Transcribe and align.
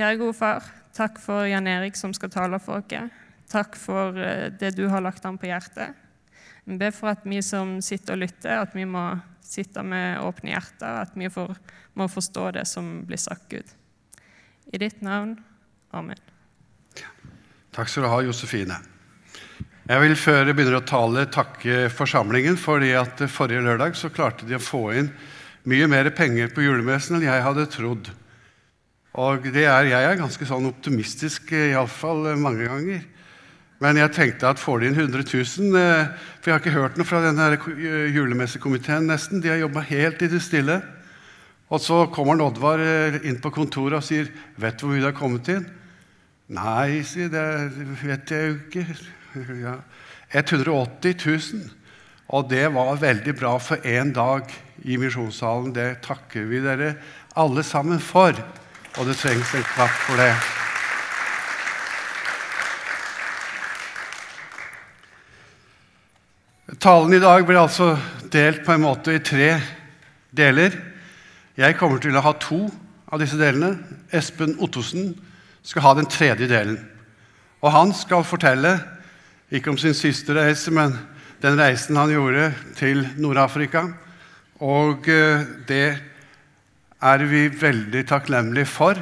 Kjære 0.00 0.16
gode 0.16 0.32
far, 0.32 0.64
takk 0.96 1.18
for 1.20 1.44
Jan 1.44 1.66
Erik 1.68 1.98
som 1.98 2.14
skal 2.16 2.30
tale 2.32 2.56
for 2.64 2.80
oss. 2.80 3.16
Takk 3.52 3.74
for 3.76 4.16
eh, 4.16 4.46
det 4.48 4.70
du 4.78 4.86
har 4.88 5.02
lagt 5.04 5.26
ham 5.28 5.36
på 5.36 5.50
hjertet. 5.50 5.92
Vi 6.64 6.78
ber 6.80 6.94
for 6.96 7.10
at 7.10 7.26
vi 7.28 7.42
som 7.44 7.74
sitter 7.84 8.16
og 8.16 8.22
lytter, 8.22 8.62
at 8.62 8.72
vi 8.72 8.86
må 8.88 9.02
sitte 9.44 9.82
med 9.84 10.22
åpne 10.24 10.54
hjerter, 10.54 11.02
at 11.02 11.12
vi 11.12 11.28
får, 11.28 11.52
må 12.00 12.06
forstå 12.08 12.44
det 12.56 12.62
som 12.70 12.88
blir 13.04 13.20
sagt, 13.20 13.44
Gud. 13.52 13.74
I 14.72 14.80
ditt 14.80 15.02
navn. 15.04 15.34
Amen. 15.92 16.16
Takk 17.76 17.92
skal 17.92 18.06
du 18.06 18.10
ha, 18.14 18.22
Josefine. 18.24 18.80
Jeg 19.84 20.06
vil 20.06 20.16
før 20.16 20.46
jeg 20.46 20.56
begynner 20.56 20.78
å 20.78 20.86
tale, 20.88 21.26
takke 21.28 21.90
forsamlingen, 21.92 22.56
fordi 22.56 22.94
at 22.96 23.20
forrige 23.28 23.68
lørdag 23.68 24.00
så 24.00 24.08
klarte 24.08 24.48
de 24.48 24.56
å 24.56 24.64
få 24.64 24.86
inn 24.96 25.12
mye 25.68 25.92
mer 25.92 26.08
penger 26.16 26.48
på 26.56 26.64
julemessen 26.64 27.20
enn 27.20 27.28
jeg 27.28 27.44
hadde 27.50 27.68
trodd. 27.76 28.08
Og 29.18 29.46
er, 29.50 29.88
jeg 29.90 30.06
er 30.06 30.20
ganske 30.20 30.46
sånn 30.46 30.68
optimistisk, 30.68 31.50
iallfall 31.50 32.28
mange 32.38 32.68
ganger. 32.68 33.00
Men 33.80 33.96
jeg 33.96 34.12
tenkte 34.12 34.50
at 34.50 34.60
får 34.60 34.82
de 34.82 34.90
inn 34.90 34.98
100 34.98 35.24
000 35.24 35.76
eh, 35.80 36.10
For 36.40 36.50
jeg 36.50 36.54
har 36.54 36.60
ikke 36.60 36.74
hørt 36.74 36.98
noe 37.00 37.08
fra 37.08 37.22
denne 37.24 37.46
julemessekomiteen 38.12 39.08
nesten. 39.08 39.40
De 39.40 39.48
har 39.48 39.62
jobba 39.62 39.82
helt 39.88 40.20
i 40.20 40.28
det 40.28 40.42
stille. 40.44 40.76
Og 41.72 41.80
så 41.80 42.02
kommer 42.12 42.42
Oddvar 42.44 42.82
eh, 42.84 43.20
inn 43.24 43.40
på 43.40 43.52
kontoret 43.54 44.02
og 44.02 44.04
sier 44.04 44.28
'Vet 44.60 44.76
du 44.76 44.84
hvor 44.84 44.92
mye 44.92 45.00
det 45.00 45.12
har 45.12 45.16
kommet 45.16 45.48
inn?' 45.48 45.68
'Nei', 46.50 47.02
sier 47.06 47.30
det 47.32 47.72
vet 48.02 48.30
jeg 48.30 48.48
jo 48.48 48.54
ikke. 48.60 48.86
Ja. 49.64 49.78
180 50.34 51.14
000. 51.54 51.70
Og 52.34 52.50
det 52.50 52.66
var 52.74 52.98
veldig 52.98 53.34
bra 53.38 53.56
for 53.58 53.76
én 53.86 54.12
dag 54.12 54.50
i 54.84 54.98
misjonssalen. 54.98 55.72
Det 55.74 56.02
takker 56.02 56.44
vi 56.50 56.60
dere 56.62 56.96
alle 57.38 57.62
sammen 57.62 57.98
for 58.02 58.34
og 58.98 59.06
det 59.06 59.16
trengs 59.20 59.54
en 59.54 59.68
klapp 59.74 59.94
for 60.06 60.18
det. 60.18 60.32
Talen 66.80 67.12
i 67.14 67.20
dag 67.20 67.44
blir 67.46 67.60
altså 67.60 67.92
delt 68.32 68.64
på 68.64 68.72
en 68.72 68.84
måte 68.86 69.14
i 69.14 69.22
tre 69.24 69.52
deler. 70.32 70.74
Jeg 71.58 71.76
kommer 71.76 72.00
til 72.00 72.16
å 72.16 72.22
ha 72.24 72.32
to 72.40 72.64
av 73.12 73.20
disse 73.20 73.38
delene. 73.38 73.74
Espen 74.16 74.56
Ottosen 74.62 75.12
skal 75.66 75.84
ha 75.84 75.94
den 75.98 76.08
tredje 76.10 76.48
delen. 76.48 76.78
Og 77.60 77.74
han 77.74 77.92
skal 77.92 78.24
fortelle, 78.24 78.78
ikke 79.52 79.74
om 79.74 79.78
sin 79.78 79.96
siste 79.98 80.32
reise, 80.36 80.72
men 80.72 80.94
den 81.42 81.58
reisen 81.60 81.98
han 81.98 82.12
gjorde 82.12 82.50
til 82.78 83.02
Nord-Afrika. 83.20 83.84
Og 84.64 85.08
eh, 85.10 85.44
det 85.68 85.84
er 87.00 87.24
vi 87.24 87.48
veldig 87.48 88.04
takknemlige 88.08 88.68
for 88.68 88.98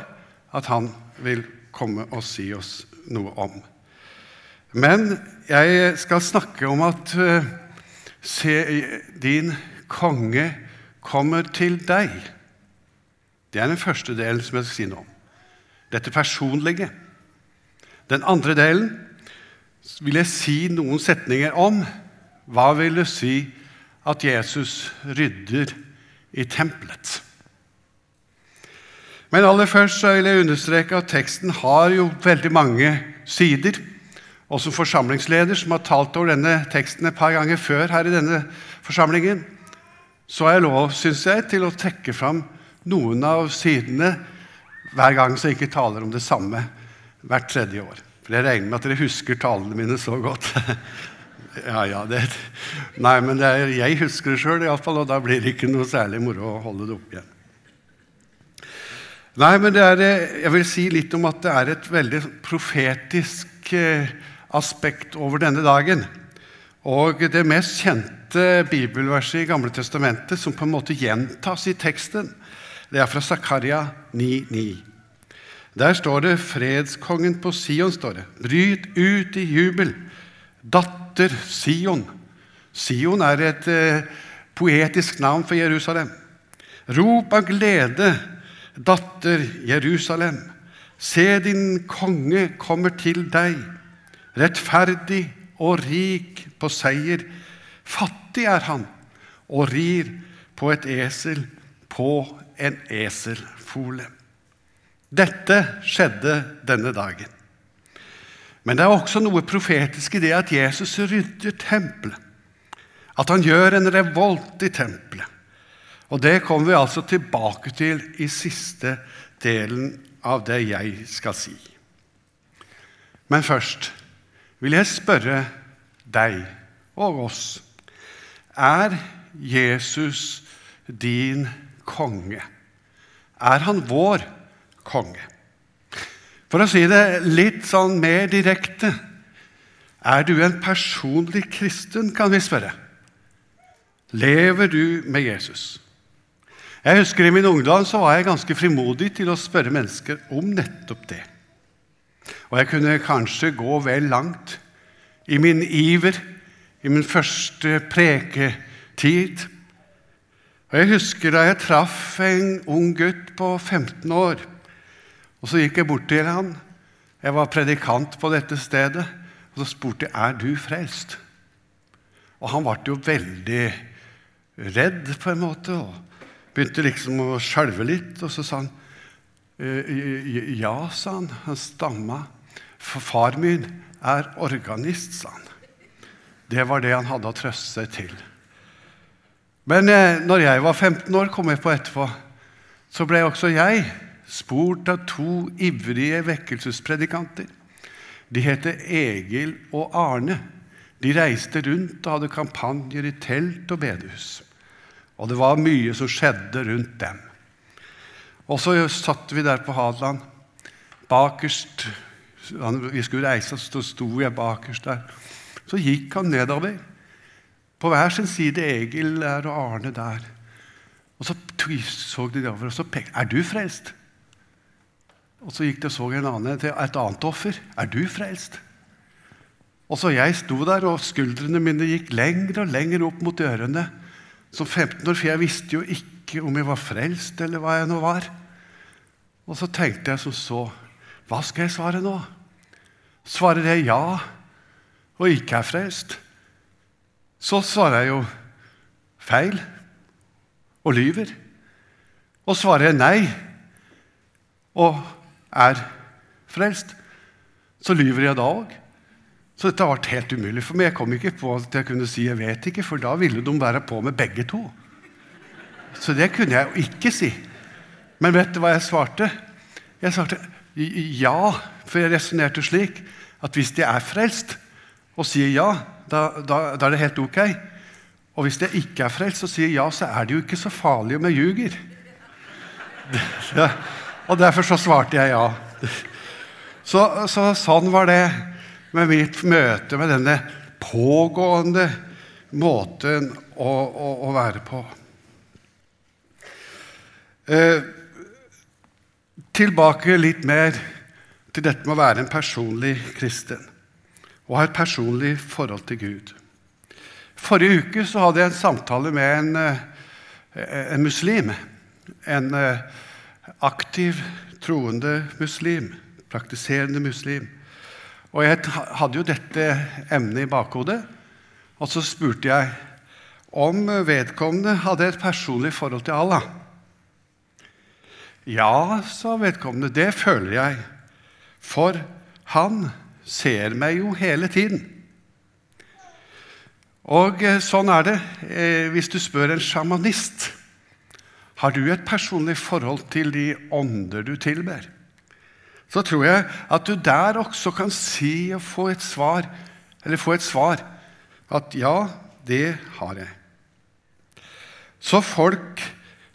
at 0.55 0.71
han 0.71 0.91
vil 1.23 1.43
komme 1.75 2.07
og 2.15 2.23
si 2.25 2.51
oss 2.55 2.87
noe 3.11 3.33
om. 3.41 3.59
Men 4.73 5.17
jeg 5.49 5.97
skal 5.99 6.23
snakke 6.23 6.69
om 6.69 6.83
at 6.87 7.15
uh, 7.19 7.45
se, 8.21 8.55
din 9.23 9.53
konge 9.89 10.51
kommer 11.01 11.43
til 11.43 11.79
deg. 11.89 12.13
Det 13.53 13.63
er 13.63 13.71
den 13.71 13.81
første 13.81 14.17
delen 14.17 14.43
som 14.45 14.59
jeg 14.59 14.69
skal 14.69 14.77
si 14.77 14.89
noe 14.91 15.05
om. 15.05 15.13
Dette 15.93 16.13
personlige. 16.13 16.91
Den 18.11 18.27
andre 18.29 18.55
delen 18.55 18.91
vil 20.05 20.21
jeg 20.21 20.29
si 20.29 20.59
noen 20.73 21.01
setninger 21.01 21.57
om. 21.57 21.81
Hva 22.49 22.73
vil 22.77 23.01
det 23.01 23.09
si 23.09 23.49
at 24.09 24.25
Jesus 24.25 24.91
rydder 25.05 25.73
i 26.33 26.45
tempelet? 26.45 27.23
Men 29.35 29.45
aller 29.45 29.69
først 29.69 30.01
så 30.01 30.15
vil 30.17 30.29
jeg 30.29 30.43
understreke 30.45 30.97
at 30.97 31.11
teksten 31.13 31.53
har 31.61 31.93
jo 31.93 32.09
veldig 32.25 32.53
mange 32.55 32.93
sider. 33.29 33.77
Og 34.49 34.63
som 34.65 34.73
forsamlingsleder 34.73 35.59
som 35.59 35.75
har 35.77 35.85
talt 35.85 36.17
over 36.17 36.33
denne 36.33 36.63
teksten 36.73 37.11
et 37.11 37.17
par 37.17 37.35
ganger 37.37 37.61
før 37.61 37.93
her 37.93 38.09
i 38.09 38.15
denne 38.15 38.41
forsamlingen, 38.87 39.45
så 40.29 40.49
har 40.49 40.57
jeg 40.57 40.65
lov, 40.65 40.91
syns 40.97 41.27
jeg, 41.29 41.45
til 41.53 41.65
å 41.65 41.73
trekke 41.73 42.15
fram 42.17 42.43
noen 42.89 43.25
av 43.25 43.51
sidene 43.53 44.15
hver 44.97 45.17
gang 45.17 45.37
jeg 45.37 45.57
ikke 45.57 45.71
taler 45.73 46.05
om 46.05 46.13
det 46.13 46.25
samme 46.25 46.63
hvert 47.29 47.49
tredje 47.53 47.85
år. 47.85 48.01
For 48.25 48.37
jeg 48.37 48.45
regner 48.45 48.69
med 48.69 48.79
at 48.79 48.89
dere 48.89 49.01
husker 49.03 49.41
talene 49.41 49.77
mine 49.77 49.97
så 50.01 50.17
godt. 50.21 50.49
ja, 51.69 51.85
ja, 51.89 52.05
det, 52.09 52.25
Nei, 53.01 53.19
men 53.25 53.41
er, 53.45 53.73
jeg 53.77 54.01
husker 54.05 54.33
det 54.33 54.41
sjøl 54.41 54.65
iallfall, 54.65 55.03
og 55.03 55.11
da 55.13 55.21
blir 55.21 55.45
det 55.45 55.57
ikke 55.57 55.69
noe 55.69 55.89
særlig 55.89 56.21
moro 56.25 56.55
å 56.55 56.63
holde 56.65 56.89
det 56.89 56.97
opp 56.97 57.17
igjen. 57.17 57.35
Nei, 59.39 59.55
men 59.63 59.77
er, 59.79 60.01
eh, 60.03 60.41
jeg 60.43 60.51
vil 60.51 60.65
si 60.67 60.85
litt 60.91 61.13
om 61.15 61.29
at 61.29 61.45
det 61.45 61.51
er 61.53 61.69
et 61.71 61.85
veldig 61.93 62.21
profetisk 62.43 63.69
eh, 63.71 64.09
aspekt 64.51 65.15
over 65.15 65.39
denne 65.39 65.63
dagen. 65.63 66.01
Og 66.83 67.21
det 67.31 67.45
mest 67.47 67.77
kjente 67.79 68.65
bibelverset 68.67 69.45
i 69.45 69.47
Gamle 69.47 69.71
Testamentet 69.71 70.41
som 70.43 70.57
på 70.57 70.67
en 70.67 70.73
måte 70.73 70.97
gjentas 70.97 71.69
i 71.71 71.75
teksten, 71.79 72.33
det 72.91 72.99
er 72.99 73.07
fra 73.07 73.23
Zakaria 73.23 73.85
9,9. 74.11 74.83
Der 75.79 75.95
står 75.95 76.21
det 76.21 76.39
'Fredskongen 76.41 77.39
på 77.39 77.53
Sion'. 77.55 77.93
står 77.95 78.13
det. 78.13 78.25
Bryt 78.43 78.87
ut 78.97 79.37
i 79.37 79.45
jubel, 79.45 79.95
datter 80.65 81.31
Sion. 81.47 82.03
Sion 82.73 83.23
er 83.23 83.39
et 83.39 83.69
eh, 83.69 84.03
poetisk 84.55 85.21
navn 85.21 85.45
for 85.45 85.55
Jerusalem. 85.55 86.11
Rop 86.89 87.33
av 87.33 87.47
glede, 87.47 88.38
datter 88.79 89.43
Jerusalem, 89.67 90.39
se 90.99 91.39
din 91.43 91.85
konge 91.91 92.49
kommer 92.59 92.95
til 92.99 93.27
deg, 93.33 93.59
rettferdig 94.39 95.25
og 95.59 95.83
rik 95.87 96.45
på 96.59 96.71
seier. 96.71 97.25
Fattig 97.89 98.47
er 98.51 98.63
han 98.69 98.87
og 99.49 99.73
rir 99.73 100.11
på 100.59 100.71
et 100.75 100.87
esel, 100.99 101.45
på 101.89 102.27
en 102.59 102.77
eselfole. 102.93 104.07
Dette 105.09 105.63
skjedde 105.87 106.43
denne 106.69 106.93
dagen. 106.93 107.31
Men 108.69 108.77
det 108.77 108.85
er 108.85 108.93
også 108.93 109.23
noe 109.25 109.41
profetisk 109.49 110.19
i 110.19 110.21
det 110.21 110.35
at 110.37 110.51
Jesus 110.53 110.99
rydder 111.01 111.55
tempelet. 111.57 112.19
At 113.19 113.33
han 113.33 113.43
gjør 113.43 113.79
en 113.79 113.91
revolt 113.91 114.63
i 114.63 114.69
tempelet. 114.71 115.38
Og 116.09 116.23
det 116.23 116.43
kommer 116.45 116.71
vi 116.71 116.77
altså 116.77 117.03
tilbake 117.05 117.73
til 117.77 118.01
i 118.19 118.29
siste 118.33 118.97
delen 119.43 119.93
av 120.25 120.45
det 120.49 120.63
jeg 120.71 121.05
skal 121.09 121.37
si. 121.37 121.55
Men 123.29 123.45
først 123.45 123.91
vil 124.65 124.77
jeg 124.79 124.89
spørre 124.89 125.43
deg 126.09 126.41
og 126.99 127.25
oss 127.29 127.43
Er 128.59 128.97
Jesus 129.39 130.43
din 130.89 131.47
konge? 131.87 132.41
Er 133.39 133.59
han 133.63 133.85
vår 133.87 134.25
konge? 134.83 135.21
For 136.49 136.65
å 136.65 136.71
si 136.71 136.87
det 136.89 137.21
litt 137.29 137.67
sånn 137.69 138.01
mer 138.01 138.27
direkte 138.33 138.95
Er 140.03 140.25
du 140.25 140.41
en 140.43 140.57
personlig 140.63 141.45
kristen, 141.53 142.15
kan 142.15 142.33
vi 142.33 142.41
spørre. 142.41 142.71
Lever 144.17 144.71
du 144.73 145.05
med 145.05 145.27
Jesus? 145.27 145.77
Jeg 146.89 147.03
husker 147.03 147.27
I 147.29 147.33
min 147.35 147.45
ungdom 147.45 147.83
så 147.85 147.99
var 148.01 148.15
jeg 148.17 148.25
ganske 148.25 148.55
frimodig 148.57 149.11
til 149.19 149.29
å 149.29 149.35
spørre 149.37 149.69
mennesker 149.75 150.23
om 150.33 150.47
nettopp 150.57 151.03
det. 151.11 151.19
Og 152.49 152.57
jeg 152.57 152.71
kunne 152.71 152.95
kanskje 153.05 153.51
gå 153.59 153.75
vel 153.85 154.07
langt 154.09 154.55
i 155.29 155.37
min 155.37 155.61
iver, 155.61 156.17
i 156.81 156.89
min 156.89 157.05
første 157.05 157.83
preketid. 157.93 159.45
Og 160.73 160.79
Jeg 160.81 160.91
husker 160.95 161.37
da 161.37 161.45
jeg 161.51 161.61
traff 161.67 162.17
en 162.25 162.63
ung 162.65 162.97
gutt 162.97 163.37
på 163.37 163.53
15 163.59 164.09
år. 164.09 164.41
Og 165.43 165.49
Så 165.53 165.61
gikk 165.61 165.83
jeg 165.83 165.91
bort 165.93 166.09
til 166.09 166.25
han. 166.25 166.55
Jeg 167.21 167.37
var 167.37 167.53
predikant 167.53 168.17
på 168.17 168.33
dette 168.33 168.57
stedet. 168.57 169.05
Og 169.53 169.61
så 169.61 169.75
spurte 169.77 170.09
jeg 170.09 170.17
er 170.17 170.41
du 170.41 170.57
frelst. 170.57 171.19
Og 172.41 172.49
han 172.49 172.65
ble 172.65 172.81
jo 172.87 172.97
veldig 172.97 173.73
redd, 174.73 175.19
på 175.21 175.37
en 175.37 175.45
måte. 175.45 175.77
og 175.77 176.08
begynte 176.59 176.83
liksom 176.83 177.21
å 177.23 177.39
skjelve 177.43 177.87
litt, 177.87 178.17
og 178.27 178.33
så 178.35 178.43
sa 178.43 178.63
han 178.65 178.73
«Eh, 179.59 180.57
Ja, 180.59 180.89
sa 180.91 181.19
han. 181.19 181.29
Han 181.47 181.59
stamma. 181.59 182.25
For 182.79 183.03
far 183.03 183.39
min 183.39 183.67
er 184.03 184.27
organist, 184.39 185.15
sa 185.21 185.31
han. 185.35 185.47
Det 186.51 186.65
var 186.67 186.83
det 186.83 186.95
han 186.95 187.07
hadde 187.07 187.29
å 187.29 187.37
trøste 187.37 187.69
seg 187.69 187.91
til. 187.95 188.15
Men 189.69 189.91
eh, 189.93 190.23
når 190.25 190.45
jeg 190.47 190.65
var 190.65 190.75
15 190.75 191.15
år, 191.15 191.31
kom 191.35 191.51
jeg 191.53 191.61
på 191.63 191.73
etterpå, 191.75 192.09
så 192.91 193.07
ble 193.07 193.21
også 193.27 193.51
jeg 193.53 193.85
spurt 194.29 194.89
av 194.89 195.05
to 195.11 195.49
ivrige 195.61 196.23
vekkelsespredikanter. 196.25 197.47
De 198.33 198.45
heter 198.45 198.81
Egil 198.85 199.55
og 199.73 199.95
Arne. 199.97 200.39
De 201.03 201.13
reiste 201.15 201.63
rundt 201.67 202.03
og 202.07 202.15
hadde 202.17 202.33
kampanjer 202.33 203.07
i 203.07 203.15
telt 203.23 203.71
og 203.71 203.83
bedehus. 203.85 204.39
Og 205.19 205.31
det 205.31 205.39
var 205.39 205.61
mye 205.61 205.95
som 205.97 206.11
skjedde 206.11 206.63
rundt 206.69 206.95
dem. 207.01 207.19
Og 208.49 208.61
så 208.63 208.75
satt 208.93 209.35
vi 209.37 209.45
der 209.45 209.65
på 209.65 209.75
Hadeland. 209.77 210.23
bakerst 211.09 211.89
Vi 212.93 213.03
skulle 213.03 213.29
reise 213.29 213.57
så 213.61 213.83
sto 213.83 214.07
jeg 214.21 214.35
bakerst 214.35 214.85
der. 214.85 215.03
Så 215.67 215.77
gikk 215.77 216.15
han 216.15 216.31
nedover. 216.31 216.79
På 217.79 217.91
hver 217.93 218.09
sin 218.11 218.27
side 218.27 218.65
Egil 218.65 219.21
der 219.21 219.47
og 219.47 219.75
Arne 219.75 219.93
der. 219.93 220.25
Og 221.19 221.27
så 221.27 221.35
så 221.85 222.31
de 222.33 222.41
nedover, 222.41 222.67
og 222.67 222.73
så 222.73 222.85
pekte 222.85 223.13
Er 223.15 223.25
du 223.25 223.43
frelst? 223.43 223.93
Og 225.41 225.53
så 225.53 225.65
gikk 225.65 225.83
det 225.83 225.93
så 225.93 226.09
en 226.11 226.27
annen 226.27 226.59
til 226.59 226.73
et 226.73 226.97
annet 226.97 227.25
offer. 227.25 227.53
Er 227.77 227.87
du 227.87 228.07
frelst? 228.09 228.61
Og 229.89 229.99
så 229.99 230.09
jeg 230.09 230.35
sto 230.37 230.65
der, 230.65 230.87
og 230.89 231.01
skuldrene 231.01 231.61
mine 231.61 231.85
gikk 231.85 232.13
lenger 232.13 232.63
og 232.63 232.73
lenger 232.73 233.05
opp 233.07 233.21
mot 233.23 233.41
ørene. 233.41 233.85
Som 234.55 234.67
15 234.67 235.05
år, 235.09 235.15
for 235.15 235.29
jeg 235.29 235.41
visste 235.43 235.77
jo 235.77 235.83
ikke 235.83 236.43
om 236.45 236.57
jeg 236.57 236.67
var 236.69 236.81
frelst, 236.81 237.41
eller 237.45 237.63
hva 237.63 237.79
jeg 237.79 237.89
nå 237.91 238.01
var. 238.03 238.27
Og 239.49 239.57
så 239.57 239.69
tenkte 239.73 240.13
jeg 240.13 240.23
som 240.23 240.35
så 240.37 240.67
Hva 241.29 241.43
skal 241.45 241.67
jeg 241.67 241.75
svare 241.75 242.01
nå? 242.01 242.15
Svarer 243.29 243.67
jeg 243.75 243.89
ja 243.91 244.01
og 245.19 245.35
ikke 245.35 245.59
er 245.59 245.67
frelst, 245.67 246.15
så 247.43 247.61
svarer 247.63 248.05
jeg 248.05 248.11
jo 248.13 248.21
feil 249.19 249.59
og 250.87 250.95
lyver. 250.95 251.33
Og 252.49 252.57
svarer 252.57 252.89
jeg 252.89 252.99
nei 252.99 253.27
og 254.79 255.01
er 255.53 255.81
frelst, 256.49 256.95
så 257.83 257.95
lyver 257.99 258.29
jeg 258.29 258.39
da 258.39 258.47
òg. 258.47 258.73
Så 259.59 259.73
dette 259.73 259.87
ble 259.91 260.13
helt 260.13 260.33
umulig 260.39 260.63
for 260.63 260.79
meg. 260.79 260.93
Jeg 260.93 260.97
kom 261.01 261.15
ikke 261.17 261.35
på 261.41 261.57
at 261.59 261.75
jeg 261.75 261.87
kunne 261.89 262.07
si 262.07 262.29
'jeg 262.29 262.39
vet 262.39 262.67
ikke', 262.67 262.85
for 262.85 262.97
da 262.97 263.15
ville 263.17 263.43
de 263.43 263.61
være 263.61 263.81
på 263.81 264.01
med 264.01 264.13
begge 264.13 264.45
to. 264.45 264.71
Så 265.95 266.15
det 266.15 266.33
kunne 266.33 266.53
jeg 266.53 266.67
jo 266.67 266.83
ikke 266.83 267.11
si. 267.11 267.35
Men 268.21 268.35
vet 268.35 268.55
du 268.55 268.61
hva 268.61 268.69
jeg 268.69 268.83
svarte? 268.83 269.31
Jeg 270.03 270.13
svarte 270.13 270.39
ja, 270.77 271.51
for 271.87 271.99
jeg 271.99 272.13
resonnerte 272.13 272.63
slik 272.63 273.03
at 273.43 273.55
hvis 273.55 273.73
de 273.75 273.83
er 273.83 273.99
frelst 274.01 274.59
og 275.17 275.27
sier 275.27 275.51
ja, 275.51 275.83
da, 276.11 276.29
da, 276.39 276.77
da, 276.77 276.87
er 276.87 276.91
det 276.91 276.99
helt 276.99 277.19
ok. 277.19 277.39
Og 278.37 278.47
hvis 278.47 278.61
jeg 278.61 278.75
ikke 278.75 279.05
er 279.05 279.09
frelst 279.09 279.43
og 279.43 279.51
sier 279.51 279.69
ja, 279.69 279.91
så 279.91 280.07
er 280.07 280.25
det 280.25 280.35
jo 280.35 280.43
ikke 280.45 280.57
så 280.57 280.71
farlig 280.71 281.17
om 281.17 281.25
jeg 281.25 281.35
ljuger. 281.35 281.79
Og 284.29 284.39
derfor 284.39 284.63
så 284.63 284.77
svarte 284.77 285.17
jeg 285.17 285.31
ja. 285.33 285.55
Så, 286.85 287.01
så 287.27 287.55
sånn 287.57 287.89
var 287.91 288.07
det 288.07 288.21
med 288.97 289.11
mitt 289.11 289.43
møte 289.45 289.99
med 290.01 290.13
denne 290.13 290.37
pågående 290.81 291.89
måten 292.57 293.31
å, 293.57 293.69
å, 293.69 294.13
å 294.29 294.35
være 294.37 294.63
på. 294.65 294.83
Eh, 297.49 297.81
tilbake 299.57 300.17
litt 300.21 300.45
mer 300.49 300.77
til 301.53 301.65
dette 301.65 301.85
med 301.85 301.97
å 301.97 302.03
være 302.03 302.25
en 302.25 302.31
personlig 302.33 302.97
kristen 303.17 303.65
og 304.49 304.57
ha 304.57 304.65
et 304.65 304.77
personlig 304.77 305.35
forhold 305.41 305.85
til 305.89 305.99
Gud. 306.01 306.31
Forrige 307.39 307.83
uke 307.85 308.05
så 308.09 308.25
hadde 308.25 308.41
jeg 308.41 308.51
en 308.51 308.57
samtale 308.57 309.13
med 309.15 309.39
en, 309.39 309.57
eh, 309.57 310.95
en 310.95 311.03
muslim. 311.05 311.53
En 312.27 312.55
eh, 312.55 312.81
aktiv, 313.61 314.23
troende 314.61 315.27
muslim. 315.39 315.93
Praktiserende 316.33 317.01
muslim. 317.01 317.49
Og 318.37 318.45
jeg 318.45 318.61
hadde 318.69 319.19
jo 319.19 319.25
dette 319.27 319.67
emnet 320.13 320.45
i 320.45 320.51
bakhodet. 320.51 321.01
Og 321.79 321.89
så 321.89 322.03
spurte 322.05 322.51
jeg 322.51 322.71
om 323.55 323.87
vedkommende 324.05 324.77
hadde 324.85 325.09
et 325.09 325.21
personlig 325.21 325.73
forhold 325.73 326.05
til 326.05 326.19
Allah. 326.19 326.45
Ja, 328.49 329.01
sa 329.05 329.37
vedkommende, 329.41 329.93
det 329.93 330.13
føler 330.17 330.53
jeg. 330.57 330.79
For 331.61 331.97
han 332.53 332.89
ser 333.29 333.77
meg 333.77 334.01
jo 334.01 334.15
hele 334.17 334.49
tiden. 334.53 334.85
Og 337.09 337.41
eh, 337.45 337.61
sånn 337.65 337.89
er 337.93 338.05
det 338.05 338.17
eh, 338.49 338.89
hvis 338.93 339.09
du 339.13 339.17
spør 339.21 339.55
en 339.55 339.65
sjamanist. 339.65 340.51
Har 341.61 341.73
du 341.75 341.89
et 341.91 342.05
personlig 342.09 342.59
forhold 342.61 343.07
til 343.13 343.33
de 343.35 343.51
ånder 343.75 344.25
du 344.25 344.37
tilber? 344.41 344.85
Så 345.89 346.03
tror 346.05 346.25
jeg 346.25 346.45
at 346.71 346.87
du 346.87 346.95
der 346.95 347.41
også 347.41 347.73
kan 347.77 347.91
si 347.91 348.51
og 348.55 348.63
få 348.63 348.89
et 348.93 349.03
svar, 349.03 349.49
eller 350.05 350.21
få 350.21 350.37
et 350.37 350.45
svar 350.45 350.83
at 351.51 351.75
ja, 351.75 352.07
det 352.47 352.77
har 352.99 353.15
jeg. 353.17 353.29
Så 355.01 355.21
folk 355.21 355.83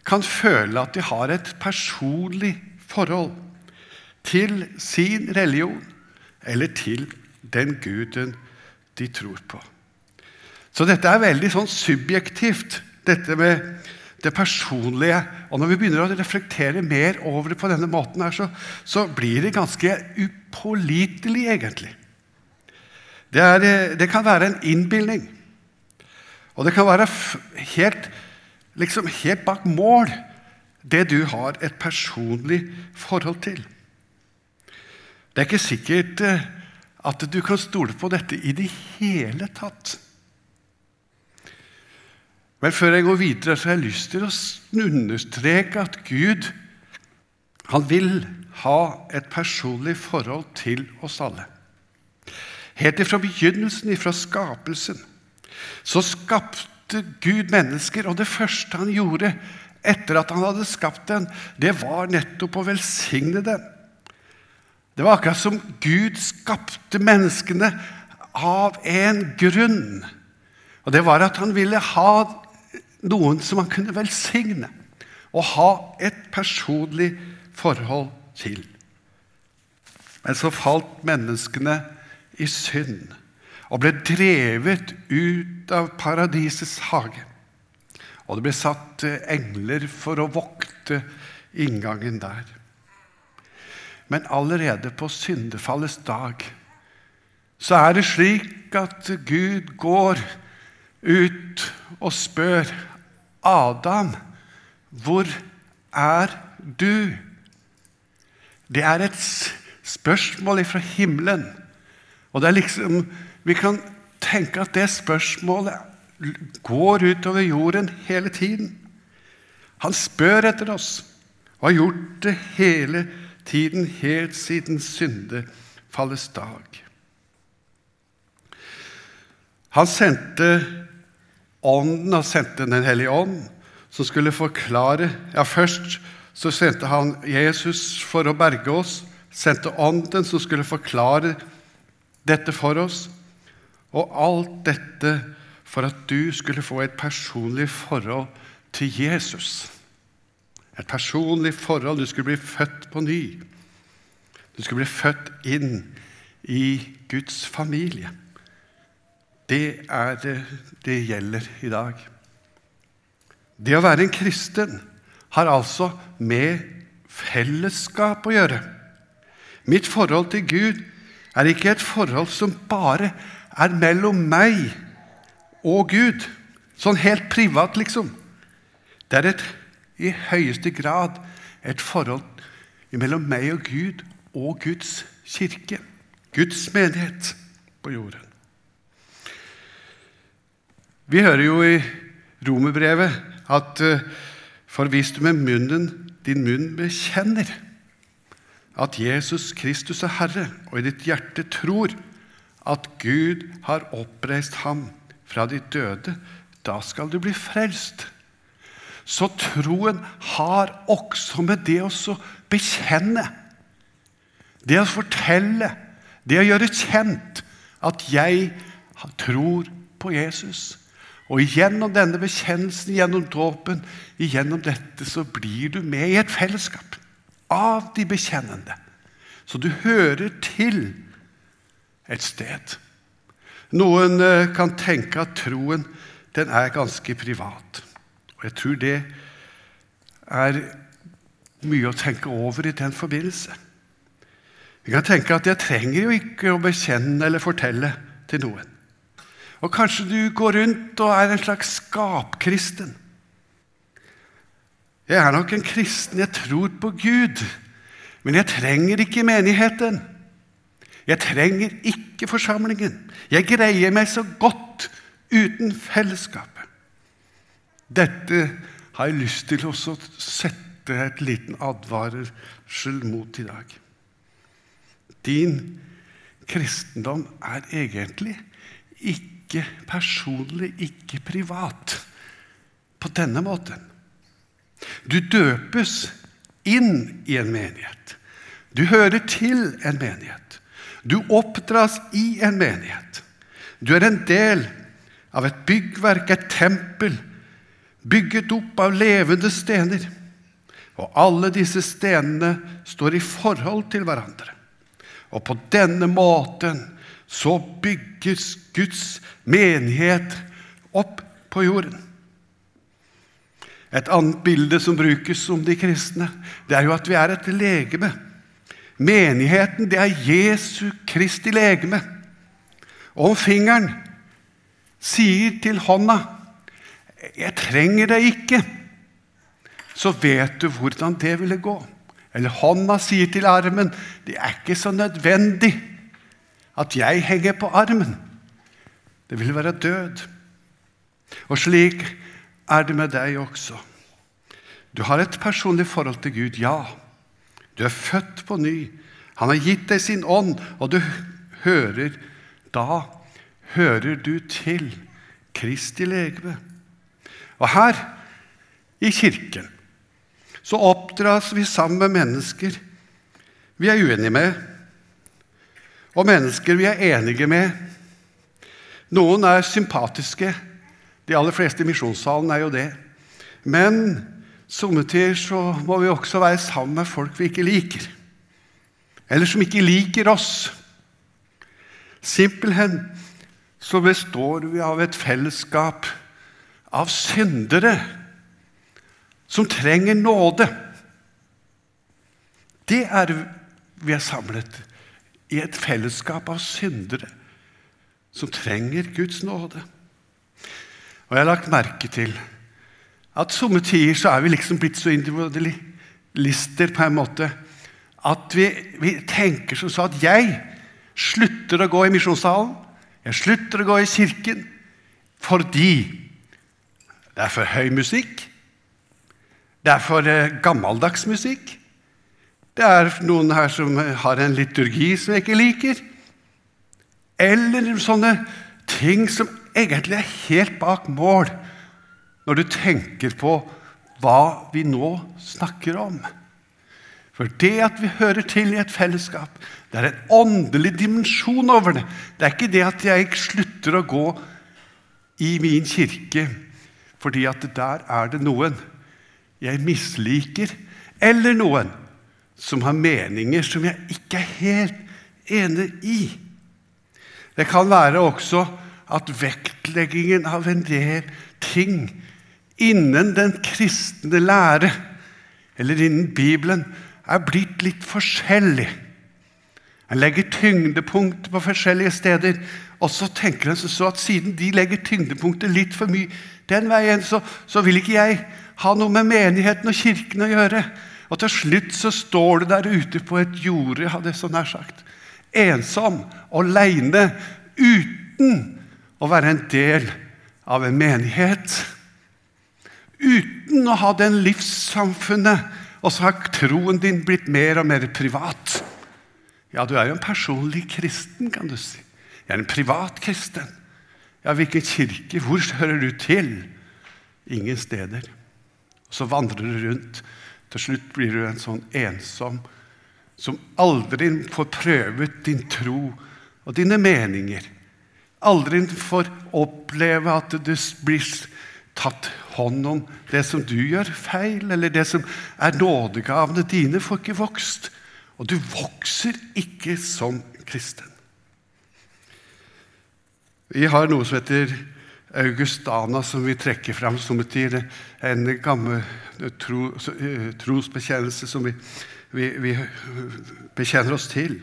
kan 0.05 0.23
føle 0.23 0.79
at 0.79 0.95
de 0.95 1.01
har 1.01 1.31
et 1.31 1.55
personlig 1.61 2.55
forhold 2.87 3.31
til 4.23 4.67
sin 4.77 5.29
religion 5.35 5.83
eller 6.47 6.67
til 6.75 7.07
den 7.53 7.77
guden 7.83 8.35
de 8.97 9.07
tror 9.07 9.39
på. 9.49 9.59
Så 10.73 10.85
dette 10.89 11.07
er 11.07 11.21
veldig 11.21 11.51
sånn 11.53 11.69
subjektivt, 11.69 12.79
dette 13.05 13.35
med 13.37 13.61
det 14.23 14.33
personlige. 14.35 15.19
Og 15.51 15.59
når 15.59 15.73
vi 15.73 15.79
begynner 15.81 16.05
å 16.05 16.15
reflektere 16.15 16.83
mer 16.85 17.19
over 17.27 17.53
det 17.53 17.59
på 17.61 17.69
denne 17.71 17.89
måten, 17.91 18.23
her, 18.23 18.35
så, 18.35 18.47
så 18.85 19.05
blir 19.11 19.43
det 19.43 19.55
ganske 19.55 19.97
upålitelig, 20.15 21.47
egentlig. 21.55 21.93
Det, 23.33 23.41
er, 23.41 23.65
eh, 23.67 23.95
det, 23.99 24.09
kan 24.11 24.25
være 24.25 24.51
en 24.51 24.59
innbilning. 24.63 25.25
Og 26.55 26.67
det 26.67 26.75
kan 26.75 26.87
være 26.87 27.09
helt, 27.75 28.09
liksom 28.79 29.09
helt 29.23 29.45
bak 29.45 29.65
mål, 29.65 30.11
det 30.83 31.07
du 31.11 31.23
har 31.31 31.57
et 31.63 31.75
personlig 31.79 32.65
forhold 32.95 33.39
til. 33.43 33.61
Det 35.33 35.41
er 35.41 35.47
ikke 35.47 35.61
sikkert 35.61 36.21
eh, 36.21 36.47
at 37.03 37.25
du 37.27 37.39
kan 37.43 37.59
stole 37.59 37.95
på 37.97 38.09
dette 38.13 38.37
i 38.37 38.53
det 38.55 38.69
hele 38.99 39.49
tatt. 39.55 39.97
Men 42.63 42.71
før 42.71 42.95
jeg 42.95 43.03
går 43.03 43.17
videre, 43.19 43.55
så 43.59 43.69
har 43.69 43.75
jeg 43.75 43.89
lyst 43.89 44.13
til 44.13 44.23
å 44.23 44.29
understreke 44.85 45.81
at 45.83 45.97
Gud 46.07 46.47
han 47.73 47.83
vil 47.89 48.21
ha 48.63 48.79
et 49.11 49.27
personlig 49.31 49.97
forhold 49.99 50.45
til 50.55 50.85
oss 51.03 51.17
alle. 51.23 51.43
Helt 52.79 53.01
ifra 53.03 53.19
begynnelsen, 53.19 53.91
ifra 53.91 54.13
skapelsen, 54.15 55.01
så 55.83 55.99
skapte 56.05 57.03
Gud 57.23 57.51
mennesker. 57.51 58.07
Og 58.07 58.15
det 58.19 58.29
første 58.31 58.79
han 58.79 58.93
gjorde 58.93 59.33
etter 59.83 60.21
at 60.21 60.31
han 60.31 60.45
hadde 60.45 60.67
skapt 60.67 61.03
dem, 61.11 61.27
det 61.59 61.75
var 61.81 62.11
nettopp 62.11 62.61
å 62.61 62.67
velsigne 62.69 63.43
dem. 63.43 63.59
Det 64.95 65.03
var 65.03 65.17
akkurat 65.17 65.41
som 65.41 65.59
Gud 65.83 66.15
skapte 66.21 67.01
menneskene 67.01 67.73
av 68.39 68.79
en 68.87 69.25
grunn. 69.39 70.05
Og 70.87 70.95
det 70.95 71.03
var 71.03 71.25
at 71.27 71.39
han 71.41 71.51
ville 71.55 71.79
ha 71.91 72.42
noen 73.03 73.41
som 73.43 73.61
han 73.61 73.71
kunne 73.71 73.95
velsigne 73.95 74.69
og 75.33 75.47
ha 75.55 75.71
et 76.03 76.17
personlig 76.33 77.13
forhold 77.57 78.11
til. 78.37 78.61
Men 80.23 80.37
så 80.39 80.53
falt 80.53 81.03
menneskene 81.05 81.79
i 82.39 82.47
synd 82.49 83.11
og 83.73 83.81
ble 83.83 83.93
drevet 84.05 84.93
ut 85.09 85.71
av 85.73 85.93
paradisets 85.99 86.77
hage. 86.91 87.23
Og 88.27 88.37
det 88.37 88.45
ble 88.45 88.55
satt 88.55 89.05
engler 89.31 89.87
for 89.91 90.21
å 90.21 90.29
vokte 90.31 91.01
inngangen 91.53 92.21
der. 92.21 92.45
Men 94.13 94.27
allerede 94.29 94.91
på 94.95 95.09
syndefallets 95.09 95.97
dag 96.05 96.43
så 97.63 97.79
er 97.79 97.97
det 97.97 98.05
slik 98.05 98.75
at 98.75 99.09
Gud 99.25 99.73
går 99.79 100.19
ut 101.03 101.63
og 101.99 102.13
spør 102.13 102.69
Adam, 103.43 104.15
hvor 104.89 105.27
er 105.93 106.27
du? 106.79 107.13
Det 108.73 108.83
er 108.83 109.03
et 109.05 109.53
spørsmål 109.83 110.63
fra 110.65 110.79
himmelen. 110.79 111.45
Og 112.33 112.41
det 112.41 112.47
er 112.47 112.57
liksom, 112.59 113.11
Vi 113.43 113.53
kan 113.53 113.81
tenke 114.21 114.61
at 114.61 114.73
det 114.73 114.89
spørsmålet 114.89 115.73
går 116.63 117.03
utover 117.03 117.41
jorden 117.41 117.89
hele 117.89 118.29
tiden. 118.29 118.77
Han 119.77 119.93
spør 119.93 120.47
etter 120.47 120.71
oss 120.71 121.03
og 121.59 121.69
har 121.69 121.75
gjort 121.75 122.03
det 122.23 122.35
hele 122.55 123.07
tiden, 123.45 123.85
helt 123.85 124.35
siden 124.35 124.79
syndefallets 124.79 126.27
dag. 126.27 126.83
Han 129.69 129.87
sendte 129.87 130.47
Ånden 131.63 132.13
og 132.13 132.25
sendte 132.27 132.65
Den 132.67 132.83
hellige 132.83 133.11
ånd, 133.11 133.43
som 133.89 134.05
skulle 134.05 134.31
forklare 134.31 135.09
Ja, 135.33 135.43
først 135.43 135.99
så 136.33 136.51
sendte 136.51 136.89
han 136.89 137.15
Jesus 137.29 138.01
for 138.01 138.25
å 138.25 138.33
berge 138.33 138.71
oss, 138.73 139.03
sendte 139.29 139.69
Ånden, 139.77 140.25
som 140.25 140.41
skulle 140.41 140.65
forklare 140.65 141.35
dette 142.25 142.51
for 142.55 142.79
oss. 142.81 143.05
Og 143.93 144.09
alt 144.17 144.55
dette 144.65 145.13
for 145.63 145.85
at 145.85 146.07
du 146.09 146.31
skulle 146.33 146.65
få 146.65 146.81
et 146.81 146.97
personlig 146.97 147.69
forhold 147.69 148.27
til 148.73 148.89
Jesus. 148.89 149.69
Et 150.79 150.87
personlig 150.87 151.53
forhold. 151.53 152.01
Du 152.01 152.05
skulle 152.05 152.33
bli 152.33 152.37
født 152.37 152.89
på 152.91 153.05
ny. 153.05 153.21
Du 154.57 154.63
skulle 154.63 154.83
bli 154.83 154.89
født 154.89 155.31
inn 155.45 155.83
i 156.43 156.81
Guds 157.09 157.45
familie. 157.45 158.09
Det 159.49 159.85
er 159.89 160.15
det 160.23 160.37
det 160.85 160.99
gjelder 161.07 161.47
i 161.61 161.69
dag. 161.71 161.97
Det 163.57 163.75
å 163.77 163.83
være 163.83 164.05
en 164.05 164.13
kristen 164.13 164.79
har 165.35 165.49
altså 165.49 165.91
med 166.19 166.63
fellesskap 167.09 168.25
å 168.27 168.33
gjøre. 168.33 168.59
Mitt 169.69 169.87
forhold 169.87 170.31
til 170.33 170.47
Gud 170.47 170.81
er 171.35 171.49
ikke 171.49 171.73
et 171.73 171.83
forhold 171.83 172.29
som 172.31 172.53
bare 172.69 173.13
er 173.57 173.75
mellom 173.77 174.17
meg 174.29 174.59
og 175.63 175.93
Gud, 175.93 176.25
sånn 176.75 176.99
helt 176.99 177.29
privat, 177.31 177.77
liksom. 177.79 178.09
Det 179.07 179.21
er 179.21 179.29
et, 179.31 179.43
i 180.01 180.11
høyeste 180.11 180.73
grad 180.75 181.19
et 181.63 181.81
forhold 181.81 182.25
mellom 182.91 183.23
meg 183.29 183.47
og 183.53 183.63
Gud 183.69 184.03
og 184.33 184.59
Guds 184.65 185.03
kirke, 185.23 185.79
Guds 186.35 186.65
menighet 186.73 187.35
på 187.85 187.93
jorden. 187.93 188.32
Vi 191.13 191.21
hører 191.21 191.43
jo 191.45 191.59
i 191.61 191.75
romerbrevet 192.47 193.19
at 193.53 193.81
eh, 193.85 193.99
for 194.65 194.89
hvis 194.89 195.11
du 195.13 195.19
med 195.21 195.37
munnen, 195.37 195.83
din 196.25 196.41
munn 196.41 196.71
bekjenner 196.73 197.51
at 198.81 198.97
Jesus 198.97 199.51
Kristus 199.53 200.01
er 200.01 200.15
Herre, 200.17 200.47
og 200.71 200.79
i 200.79 200.85
ditt 200.87 201.05
hjerte 201.05 201.45
tror 201.53 201.93
at 202.65 202.89
Gud 202.97 203.45
har 203.69 203.85
oppreist 203.93 204.57
ham 204.63 204.87
fra 205.29 205.45
de 205.45 205.61
døde, 205.61 206.17
da 206.65 206.81
skal 206.81 207.13
du 207.13 207.19
bli 207.21 207.37
frelst. 207.37 208.07
Så 209.05 209.29
troen 209.37 210.01
har 210.33 210.73
også 210.89 211.45
med 211.45 211.61
det 211.69 211.83
å 211.85 212.19
bekjenne, 212.49 213.29
det 214.65 214.81
å 214.81 214.89
fortelle, 214.97 215.75
det 216.25 216.41
å 216.41 216.51
gjøre 216.55 216.73
kjent 216.73 217.45
at 217.85 218.07
jeg 218.09 218.55
tror 219.21 219.69
på 220.01 220.17
Jesus. 220.17 220.71
Og 221.31 221.41
gjennom 221.47 221.93
denne 221.95 222.19
bekjennelsen, 222.19 222.95
gjennom 222.97 223.23
dåpen, 223.31 223.83
gjennom 224.19 224.61
dette, 224.63 225.05
så 225.07 225.23
blir 225.23 225.71
du 225.71 225.81
med 225.81 226.11
i 226.11 226.19
et 226.19 226.31
fellesskap 226.31 226.97
av 227.53 227.93
de 227.95 228.05
bekjennende. 228.07 228.75
Så 229.45 229.59
du 229.59 229.69
hører 229.83 230.33
til 230.43 230.93
et 232.11 232.23
sted. 232.23 232.77
Noen 233.73 234.19
eh, 234.21 234.51
kan 234.55 234.75
tenke 234.77 235.23
at 235.23 235.35
troen 235.39 235.85
den 236.35 236.49
er 236.49 236.73
ganske 236.73 237.15
privat. 237.15 237.83
Og 238.37 238.47
jeg 238.49 238.55
tror 238.59 238.79
det 238.81 238.97
er 240.27 240.59
mye 241.63 241.89
å 241.89 241.95
tenke 241.97 242.31
over 242.31 242.67
i 242.67 242.75
den 242.75 242.93
forbindelse. 242.95 243.55
Vi 244.83 244.91
kan 244.91 245.05
tenke 245.07 245.35
at 245.35 245.47
jeg 245.47 245.61
trenger 245.63 246.01
jo 246.01 246.15
ikke 246.17 246.51
å 246.51 246.61
bekjenne 246.61 247.23
eller 247.25 247.43
fortelle 247.43 247.93
til 248.27 248.43
noen. 248.43 248.72
Og 249.63 249.71
kanskje 249.71 250.05
du 250.09 250.35
går 250.35 250.57
rundt 250.59 250.99
og 250.99 251.13
er 251.15 251.31
en 251.31 251.39
slags 251.39 251.77
skapkristen. 251.79 252.97
Jeg 255.07 255.19
er 255.19 255.31
nok 255.31 255.53
en 255.53 255.63
kristen, 255.63 256.19
jeg 256.19 256.31
tror 256.35 256.71
på 256.81 256.89
Gud, 256.91 257.43
men 258.23 258.35
jeg 258.35 258.47
trenger 258.47 258.99
ikke 259.03 259.23
menigheten. 259.23 260.01
Jeg 261.07 261.19
trenger 261.19 261.69
ikke 261.83 262.27
forsamlingen. 262.27 263.11
Jeg 263.31 263.47
greier 263.47 263.91
meg 263.91 264.07
så 264.07 264.23
godt 264.39 264.89
uten 265.31 265.73
fellesskapet. 265.75 266.67
Dette 267.87 268.45
har 268.95 269.09
jeg 269.09 269.19
lyst 269.19 269.47
til 269.51 269.67
å 269.67 269.73
sette 269.75 270.95
et 271.07 271.21
liten 271.23 271.59
advarsel 271.63 273.03
mot 273.07 273.39
i 273.39 273.47
dag. 273.47 273.75
Din 275.23 275.59
kristendom 276.47 277.27
er 277.43 277.63
egentlig 277.71 278.35
ikke 278.99 279.32
ikke 279.53 279.87
personlig, 279.87 280.73
ikke 280.81 281.19
privat. 281.25 281.97
På 282.99 283.09
denne 283.13 283.43
måten. 283.43 283.81
Du 285.05 285.19
døpes 285.19 286.07
inn 286.63 287.23
i 287.27 287.37
en 287.37 287.51
menighet. 287.51 288.15
Du 288.73 288.85
hører 288.89 289.19
til 289.27 289.75
en 289.85 289.99
menighet. 289.99 290.59
Du 291.03 291.19
oppdras 291.29 291.99
i 292.15 292.39
en 292.41 292.57
menighet. 292.57 293.21
Du 293.83 293.93
er 293.95 294.07
en 294.07 294.21
del 294.25 294.63
av 295.35 295.45
et 295.45 295.61
byggverk, 295.67 296.31
et 296.31 296.49
tempel, 296.49 297.17
bygget 298.07 298.51
opp 298.55 298.79
av 298.79 298.95
levende 298.95 299.51
stener. 299.51 300.07
Og 300.95 301.11
alle 301.19 301.51
disse 301.53 301.83
stenene 301.83 302.55
står 302.87 303.17
i 303.19 303.23
forhold 303.23 303.89
til 303.91 304.07
hverandre. 304.07 304.55
Og 305.33 305.43
på 305.43 305.57
denne 305.73 306.07
måten 306.07 306.79
så 307.33 307.57
bygges 307.81 308.57
Guds 308.75 309.21
menighet 309.49 310.35
opp 310.93 311.23
på 311.53 311.63
jorden. 311.65 311.97
Et 313.93 314.09
annet 314.09 314.41
bilde 314.45 314.77
som 314.81 314.97
brukes 314.97 315.41
om 315.53 315.63
de 315.65 315.75
kristne, 315.77 316.29
det 316.69 316.77
er 316.77 316.85
jo 316.85 316.93
at 316.93 317.09
vi 317.09 317.17
er 317.17 317.33
et 317.33 317.49
legeme. 317.53 318.11
Menigheten, 319.01 319.89
det 319.89 319.97
er 319.99 320.13
Jesu 320.27 320.91
Kristi 321.09 321.53
legeme. 321.53 322.01
Og 323.17 323.33
om 323.33 323.37
fingeren 323.37 323.89
sier 325.01 325.57
til 325.61 325.81
hånda 325.81 326.19
'Jeg 327.37 327.55
trenger 327.55 328.05
deg 328.05 328.21
ikke', 328.21 328.65
så 329.95 330.11
vet 330.11 330.61
du 330.61 330.67
hvordan 330.69 331.13
det 331.13 331.39
ville 331.39 331.57
gå. 331.57 331.87
Eller 332.33 332.49
hånda 332.49 332.97
sier 332.97 333.27
til 333.31 333.45
armen 333.45 333.93
'Det 334.25 334.35
er 334.37 334.53
ikke 334.61 334.75
så 334.75 334.91
nødvendig' 334.91 335.92
at 336.77 336.95
jeg 336.97 337.23
henger 337.25 337.57
på 337.59 337.69
armen. 337.69 338.15
Det 339.29 339.39
vil 339.39 339.55
være 339.55 339.71
død. 339.71 340.25
Og 341.49 341.57
slik 341.57 342.03
er 342.69 342.83
det 342.83 342.95
med 342.95 343.13
deg 343.13 343.37
også. 343.41 343.77
Du 344.93 345.03
har 345.03 345.21
et 345.21 345.39
personlig 345.41 345.87
forhold 345.87 346.21
til 346.21 346.33
Gud, 346.33 346.59
ja. 346.61 346.83
Du 347.77 347.83
er 347.83 347.93
født 347.93 348.45
på 348.47 348.57
ny. 348.57 348.91
Han 349.41 349.49
har 349.49 349.61
gitt 349.61 349.87
deg 349.89 350.01
sin 350.01 350.23
ånd, 350.25 350.59
og 350.79 350.91
du 350.93 351.01
hører 351.63 352.13
Da 352.73 353.01
hører 353.75 354.15
du 354.15 354.39
til 354.49 354.87
Kristi 355.53 356.05
legeme. 356.05 356.57
Og 357.59 357.69
her 357.69 357.93
i 359.01 359.11
kirken 359.13 359.67
så 360.63 360.79
oppdras 360.79 361.51
vi 361.55 361.65
sammen 361.67 361.99
med 361.99 362.09
mennesker 362.09 362.79
vi 363.77 363.89
er 363.89 363.99
uenige 363.99 364.29
med, 364.29 364.53
og 366.13 366.27
mennesker 366.29 366.77
vi 366.77 366.85
er 366.89 367.01
enige 367.13 367.47
med. 367.49 367.71
Noen 369.13 369.45
er 369.45 369.65
sympatiske. 369.65 370.51
De 371.27 371.37
aller 371.37 371.55
fleste 371.55 371.83
i 371.83 371.87
misjonssalen 371.87 372.51
er 372.53 372.63
jo 372.63 372.71
det. 372.73 372.89
Men 373.63 374.21
somme 374.67 375.05
så 375.35 375.61
må 375.85 375.99
vi 376.01 376.11
også 376.11 376.39
være 376.39 376.57
sammen 376.57 376.95
med 376.95 377.05
folk 377.05 377.39
vi 377.39 377.49
ikke 377.49 377.63
liker. 377.65 378.07
Eller 379.29 379.45
som 379.45 379.61
ikke 379.61 379.81
liker 379.81 380.29
oss. 380.29 380.71
Simpelthen 382.21 382.99
så 383.79 383.99
består 383.99 384.67
vi 384.71 384.79
av 384.79 385.01
et 385.01 385.15
fellesskap 385.15 386.05
av 386.93 387.09
syndere 387.09 387.97
som 389.47 389.65
trenger 389.65 390.15
nåde. 390.15 390.67
Det 392.87 393.03
er 393.09 393.33
vi 394.03 394.13
er 394.13 394.23
samlet 394.23 394.92
i 395.51 395.59
et 395.63 395.75
fellesskap 395.75 396.49
av 396.49 396.61
syndere 396.63 397.27
som 398.33 398.49
trenger 398.51 399.11
Guds 399.15 399.43
nåde. 399.45 399.81
Og 401.27 401.35
jeg 401.37 401.43
har 401.43 401.49
lagt 401.49 401.71
merke 401.71 402.09
til 402.11 402.33
at 403.37 403.53
somme 403.53 403.81
tider 403.81 404.17
så 404.17 404.33
er 404.33 404.43
vi 404.45 404.53
liksom 404.53 404.79
blitt 404.81 404.97
så 404.99 405.13
individualister 405.13 406.93
på 406.93 407.05
en 407.05 407.17
måte 407.17 407.49
at 408.23 408.55
vi, 408.55 408.69
vi 409.01 409.17
tenker 409.27 409.75
som 409.75 409.91
så 409.91 410.07
at 410.07 410.17
jeg 410.23 410.53
slutter 411.17 411.83
å 411.83 411.89
gå 411.91 412.05
i 412.07 412.13
misjonssalen, 412.13 412.71
jeg 413.25 413.39
slutter 413.39 413.83
å 413.83 413.87
gå 413.87 413.99
i 414.01 414.09
kirken 414.09 414.63
fordi 415.43 415.95
det 417.33 417.43
er 417.43 417.51
for 417.51 417.67
høy 417.67 417.89
musikk, 417.91 418.45
det 419.83 419.91
er 419.91 420.03
for 420.03 420.27
eh, 420.29 420.53
gammeldags 420.63 421.25
musikk, 421.27 421.73
det 422.73 422.85
er 422.85 423.11
noen 423.25 423.51
her 423.53 423.69
som 423.69 423.97
har 423.97 424.41
en 424.41 424.55
liturgi 424.57 425.13
som 425.19 425.35
jeg 425.35 425.43
ikke 425.43 425.57
liker. 425.59 425.99
Eller 427.41 427.89
sånne 428.01 428.33
ting 428.89 429.27
som 429.29 429.49
egentlig 429.77 430.17
er 430.19 430.31
helt 430.47 430.79
bak 430.81 431.09
mål, 431.11 431.51
når 432.47 432.59
du 432.59 432.63
tenker 432.73 433.35
på 433.39 433.59
hva 434.23 434.71
vi 434.73 434.85
nå 434.87 435.15
snakker 435.41 435.99
om. 435.99 436.17
For 437.33 437.49
det 437.61 437.75
at 437.81 438.01
vi 438.01 438.11
hører 438.19 438.45
til 438.45 438.75
i 438.75 438.81
et 438.81 438.93
fellesskap, 438.93 439.49
det 439.89 439.99
er 439.99 440.09
en 440.09 440.33
åndelig 440.41 440.93
dimensjon 440.99 441.69
over 441.73 441.95
det. 441.97 442.03
Det 442.37 442.45
er 442.45 442.55
ikke 442.55 442.73
det 442.73 442.83
at 442.85 443.05
jeg 443.05 443.25
ikke 443.25 443.41
slutter 443.41 443.97
å 443.97 444.05
gå 444.09 444.27
i 445.41 445.55
min 445.61 445.85
kirke 445.87 446.47
fordi 447.23 447.45
at 447.47 447.63
der 447.71 448.01
er 448.11 448.27
det 448.33 448.41
noen 448.43 448.73
jeg 449.63 449.79
misliker, 449.79 450.67
eller 451.23 451.55
noen 451.55 451.87
som 452.59 452.83
har 452.85 452.95
meninger 452.95 453.65
som 453.65 453.85
jeg 453.85 453.97
ikke 454.13 454.39
er 454.39 454.51
helt 454.59 454.99
enig 455.51 455.89
i. 456.03 456.19
Det 457.57 457.67
kan 457.69 457.89
være 457.89 458.21
også 458.21 458.65
at 459.13 459.29
vektleggingen 459.41 460.47
av 460.49 460.67
en 460.69 460.83
del 460.87 461.25
ting 461.61 462.07
innen 462.81 463.33
den 463.37 463.53
kristne 463.63 464.39
lære, 464.41 464.91
eller 465.77 466.01
innen 466.05 466.33
Bibelen, 466.35 466.85
er 467.27 467.43
blitt 467.45 467.83
litt 467.85 468.03
forskjellig. 468.05 468.89
En 470.11 470.19
legger 470.19 470.49
tyngdepunkt 470.51 471.49
på 471.51 471.61
forskjellige 471.63 472.11
steder, 472.11 472.57
og 472.99 473.11
så 473.11 473.29
tenker 473.35 473.71
en 473.71 473.79
så 473.79 474.09
at 474.09 474.19
siden 474.21 474.57
de 474.57 474.71
legger 474.75 475.01
tyngdepunktet 475.05 475.71
litt 475.73 475.95
for 475.95 476.11
mye 476.11 476.29
den 476.69 476.89
veien, 476.91 477.23
så, 477.23 477.41
så 477.67 477.81
vil 477.83 477.99
ikke 477.99 478.15
jeg 478.15 478.37
ha 478.83 478.93
noe 478.97 479.11
med 479.11 479.27
menigheten 479.29 479.89
og 479.89 479.97
kirken 479.97 480.45
å 480.45 480.51
gjøre. 480.51 480.83
Og 481.31 481.39
til 481.41 481.51
slutt 481.51 481.93
så 481.95 482.11
står 482.13 482.63
du 482.63 482.69
der 482.73 482.89
ute 482.89 483.21
på 483.23 483.39
et 483.41 483.55
jorde, 483.63 484.09
hadde 484.11 484.31
jeg 484.31 484.39
så 484.39 484.49
nær 484.51 484.67
sagt, 484.69 485.03
ensom, 485.53 486.23
aleine, 486.53 487.29
uten 487.77 488.79
å 489.23 489.29
være 489.31 489.53
en 489.53 489.61
del 489.71 490.07
av 490.65 490.85
en 490.87 490.97
menighet. 490.97 491.77
Uten 493.23 493.87
å 493.87 493.97
ha 493.99 494.11
den 494.19 494.41
livssamfunnet, 494.43 495.63
og 496.03 496.11
så 496.11 496.27
har 496.27 496.49
troen 496.51 496.99
din 496.99 497.21
blitt 497.23 497.47
mer 497.51 497.79
og 497.79 497.87
mer 497.87 498.09
privat. 498.15 498.81
Ja, 499.73 499.87
du 499.87 499.95
er 499.97 500.09
jo 500.09 500.17
en 500.17 500.23
personlig 500.23 500.85
kristen, 500.91 501.49
kan 501.53 501.69
du 501.71 501.77
si. 501.79 502.01
Jeg 502.43 502.57
er 502.57 502.59
en 502.59 502.69
privat 502.69 503.21
kristen. 503.23 503.69
Ja, 504.43 504.53
hvilken 504.57 504.83
kirke? 504.83 505.39
Hvor 505.39 505.63
hører 505.79 506.01
du 506.01 506.11
til? 506.19 506.51
Ingen 507.47 507.77
steder. 507.79 508.27
Og 509.07 509.15
Så 509.15 509.25
vandrer 509.31 509.63
du 509.63 509.87
rundt. 509.87 510.23
Til 510.73 510.81
slutt 510.81 511.09
blir 511.13 511.35
du 511.35 511.43
en 511.45 511.59
sånn 511.61 511.83
ensom 511.93 512.57
som 513.37 513.59
aldri 513.81 514.29
får 514.53 514.69
prøvet 514.73 515.41
din 515.45 515.61
tro 515.69 516.07
og 516.63 516.75
dine 516.77 516.97
meninger. 517.01 517.65
Aldri 518.43 518.81
får 518.87 519.29
oppleve 519.55 520.33
at 520.33 520.55
du 520.65 520.73
blir 521.05 521.27
tatt 521.97 522.29
hånd 522.55 522.87
om 522.89 523.01
det 523.29 523.43
som 523.45 523.61
du 523.65 523.75
gjør 523.77 524.09
feil, 524.17 524.65
eller 524.73 524.89
det 524.93 525.05
som 525.09 525.25
er 525.61 525.77
nådegavene 525.77 526.65
dine, 526.69 527.01
får 527.01 527.21
ikke 527.21 527.37
vokst. 527.37 527.91
Og 528.41 528.49
du 528.49 528.57
vokser 528.57 529.37
ikke 529.59 529.97
som 530.01 530.41
kristen. 530.65 531.09
Vi 533.73 533.85
har 533.89 534.09
noe 534.09 534.25
som 534.25 534.37
heter 534.37 534.73
Augustana, 535.33 536.21
som 536.23 536.45
vi 536.45 536.53
trekker 536.55 536.93
fram 536.93 537.17
som 537.17 537.41
en 537.41 538.45
gammel 538.61 539.01
tro, 539.57 539.89
trosbekjennelse 540.61 541.47
som 541.49 541.65
vi, 541.65 541.73
vi, 542.31 542.49
vi 542.61 542.77
bekjenner 543.75 544.13
oss 544.13 544.27
til. 544.29 544.59